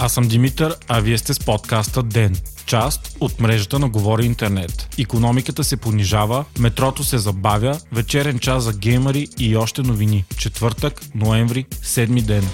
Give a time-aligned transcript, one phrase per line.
[0.00, 2.36] Аз съм Димитър, а вие сте с подкаста ДЕН.
[2.66, 4.88] Част от мрежата на Говори Интернет.
[4.98, 10.24] Економиката се понижава, метрото се забавя, вечерен час за геймери и още новини.
[10.36, 12.44] Четвъртък, ноември, седми ден.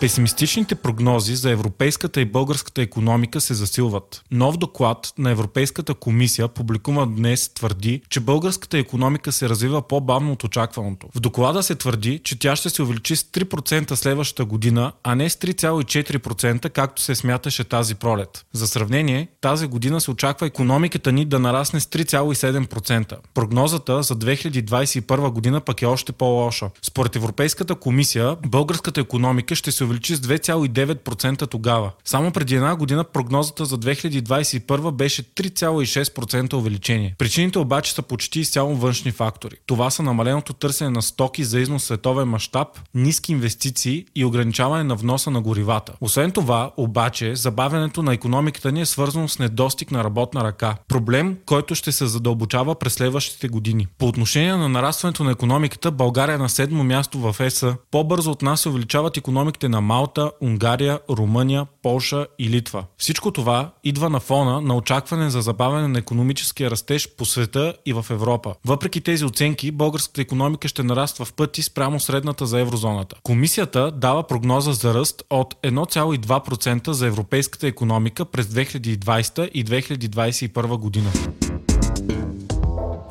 [0.00, 4.22] Песимистичните прогнози за европейската и българската економика се засилват.
[4.30, 10.44] Нов доклад на Европейската комисия, публикуван днес, твърди, че българската економика се развива по-бавно от
[10.44, 11.08] очакваното.
[11.14, 15.30] В доклада се твърди, че тя ще се увеличи с 3% следващата година, а не
[15.30, 18.44] с 3,4%, както се смяташе тази пролет.
[18.52, 23.16] За сравнение, тази година се очаква економиката ни да нарасне с 3,7%.
[23.34, 26.70] Прогнозата за 2021 година пък е още по-лоша.
[26.82, 31.90] Според Европейската комисия, българската економика ще се увеличи с 2,9% тогава.
[32.04, 37.14] Само преди една година прогнозата за 2021 беше 3,6% увеличение.
[37.18, 39.56] Причините обаче са почти изцяло външни фактори.
[39.66, 44.94] Това са намаленото търсене на стоки за износ световен мащаб, ниски инвестиции и ограничаване на
[44.94, 45.92] вноса на горивата.
[46.00, 50.76] Освен това, обаче, забавянето на економиката ни е свързано с недостиг на работна ръка.
[50.88, 53.86] Проблем, който ще се задълбочава през следващите години.
[53.98, 57.64] По отношение на нарастването на економиката, България е на седмо място в ЕС.
[57.90, 62.84] По-бързо от нас се увеличават економиките на Малта, Унгария, Румъния, Полша и Литва.
[62.98, 67.92] Всичко това идва на фона на очакване за забавяне на економическия растеж по света и
[67.92, 68.54] в Европа.
[68.64, 73.16] Въпреки тези оценки, българската економика ще нараства в пъти спрямо средната за еврозоната.
[73.22, 81.10] Комисията дава прогноза за ръст от 1,2% за европейската економика през 2020 и 2021 година.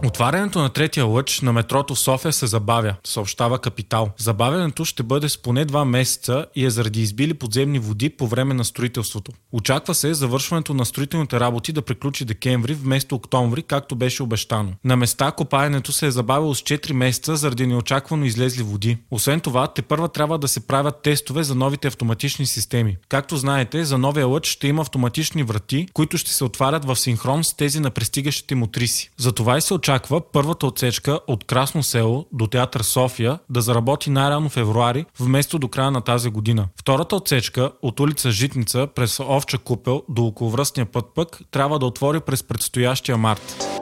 [0.06, 4.10] Отварянето на третия лъч на метрото в София се забавя, съобщава Капитал.
[4.18, 8.54] Забавянето ще бъде с поне два месеца и е заради избили подземни води по време
[8.54, 9.32] на строителството.
[9.52, 14.74] Очаква се завършването на строителните работи да приключи декември вместо октомври, както беше обещано.
[14.84, 18.98] На места копаенето се е забавило с 4 месеца заради неочаквано излезли води.
[19.12, 22.98] Освен това, те първа трябва да се правят тестове за новите автоматични системи.
[23.10, 27.44] Както знаете, за новия лъч ще има автоматични врати, които ще се отварят в синхрон
[27.44, 29.10] с тези на пристигащите мотриси.
[29.18, 34.10] Затова и се очаква очаква първата отсечка от Красно село до театър София да заработи
[34.10, 36.68] най-рано февруари, вместо до края на тази година.
[36.80, 42.20] Втората отсечка от улица Житница през Овча купел до околовръстния път пък трябва да отвори
[42.20, 43.79] през предстоящия март.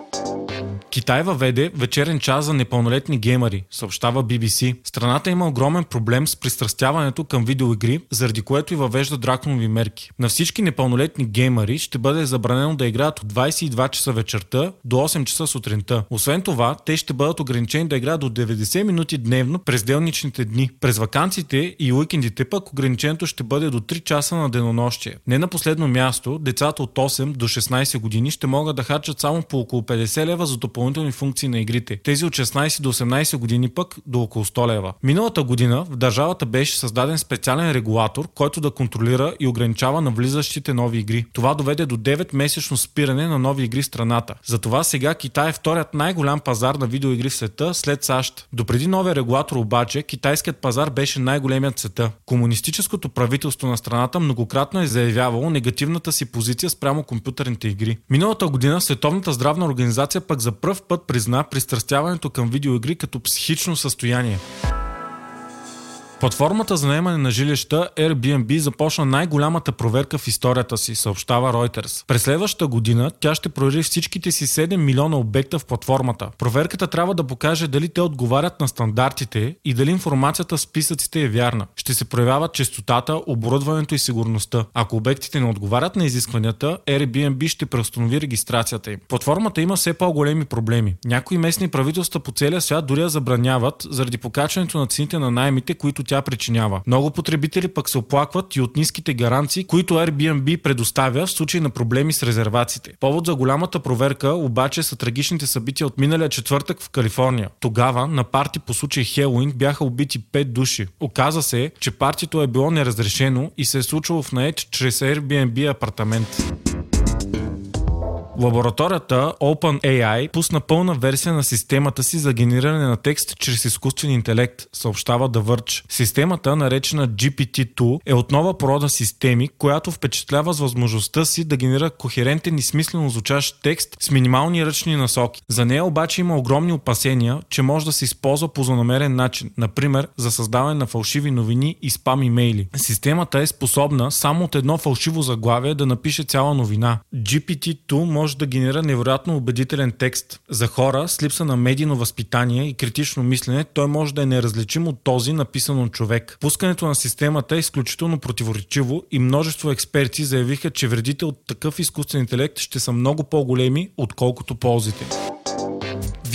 [0.97, 4.75] Китай въведе вечерен час за непълнолетни геймери, съобщава BBC.
[4.83, 10.11] Страната има огромен проблем с пристрастяването към видеоигри, заради което и въвежда драконови мерки.
[10.19, 15.23] На всички непълнолетни геймери ще бъде забранено да играят от 22 часа вечерта до 8
[15.23, 16.03] часа сутринта.
[16.09, 20.69] Освен това, те ще бъдат ограничени да играят до 90 минути дневно през делничните дни.
[20.79, 25.17] През вакансите и уикендите пък ограничението ще бъде до 3 часа на денонощие.
[25.27, 29.41] Не на последно място, децата от 8 до 16 години ще могат да харчат само
[29.41, 31.97] по около 50 лева за допълнително допълнителни функции на игрите.
[31.97, 34.93] Тези от 16 до 18 години пък до около 100 лева.
[35.03, 40.73] Миналата година в държавата беше създаден специален регулатор, който да контролира и ограничава на влизащите
[40.73, 41.25] нови игри.
[41.33, 44.33] Това доведе до 9-месечно спиране на нови игри в страната.
[44.45, 48.47] Затова сега Китай е вторият най-голям пазар на видеоигри в света след САЩ.
[48.53, 52.11] Допреди новия регулатор обаче, китайският пазар беше най-големият света.
[52.25, 57.97] Комунистическото правителство на страната многократно е заявявало негативната си позиция спрямо компютърните игри.
[58.09, 63.75] Миналата година Световната здравна организация пък за пръв път призна пристрастяването към видеоигри като психично
[63.75, 64.39] състояние.
[66.19, 72.05] Платформата за наемане на жилища Airbnb започна най-голямата проверка в историята си, съобщава Reuters.
[72.07, 76.29] През следващата година тя ще провери всичките си 7 милиона обекта в платформата.
[76.37, 81.27] Проверката трябва да покаже дали те отговарят на стандартите и дали информацията в списъците е
[81.27, 81.67] вярна.
[81.75, 84.65] Ще се проявяват честотата, оборудването и сигурността.
[84.73, 88.99] Ако обектите не отговарят на изискванията, Airbnb ще преустанови регистрацията им.
[89.07, 90.95] Платформата има все по-големи проблеми.
[91.05, 95.73] Някои местни правителства по целия свят дори я забраняват заради покачването на цените на найемите,
[95.73, 96.81] които тя причинява.
[96.87, 101.69] Много потребители пък се оплакват и от ниските гаранции, които Airbnb предоставя в случай на
[101.69, 102.91] проблеми с резервациите.
[102.99, 107.49] Повод за голямата проверка обаче са трагичните събития от миналия четвъртък в Калифорния.
[107.59, 110.87] Тогава на парти по случай Хелуин бяха убити 5 души.
[110.99, 115.69] Оказа се, че партито е било неразрешено и се е случило в наед чрез Airbnb
[115.71, 116.66] апартамент.
[118.39, 124.65] Лабораторията OpenAI пусна пълна версия на системата си за генериране на текст чрез изкуствен интелект,
[124.73, 125.83] съобщава The Verge.
[125.89, 131.89] Системата, наречена GPT-2, е от нова порода системи, която впечатлява с възможността си да генерира
[131.89, 135.41] кохерентен и смислено звучащ текст с минимални ръчни насоки.
[135.49, 140.07] За нея обаче има огромни опасения, че може да се използва по злонамерен начин, например
[140.17, 142.67] за създаване на фалшиви новини и спам имейли.
[142.75, 146.99] Системата е способна само от едно фалшиво заглавие да напише цяла новина.
[147.15, 150.39] GPT-2 може може да генерира невероятно убедителен текст.
[150.49, 154.87] За хора с липса на медийно възпитание и критично мислене, той може да е неразличим
[154.87, 156.37] от този написан от човек.
[156.41, 162.21] Пускането на системата е изключително противоречиво и множество експерти заявиха, че вредите от такъв изкуствен
[162.21, 165.05] интелект ще са много по-големи, отколкото ползите.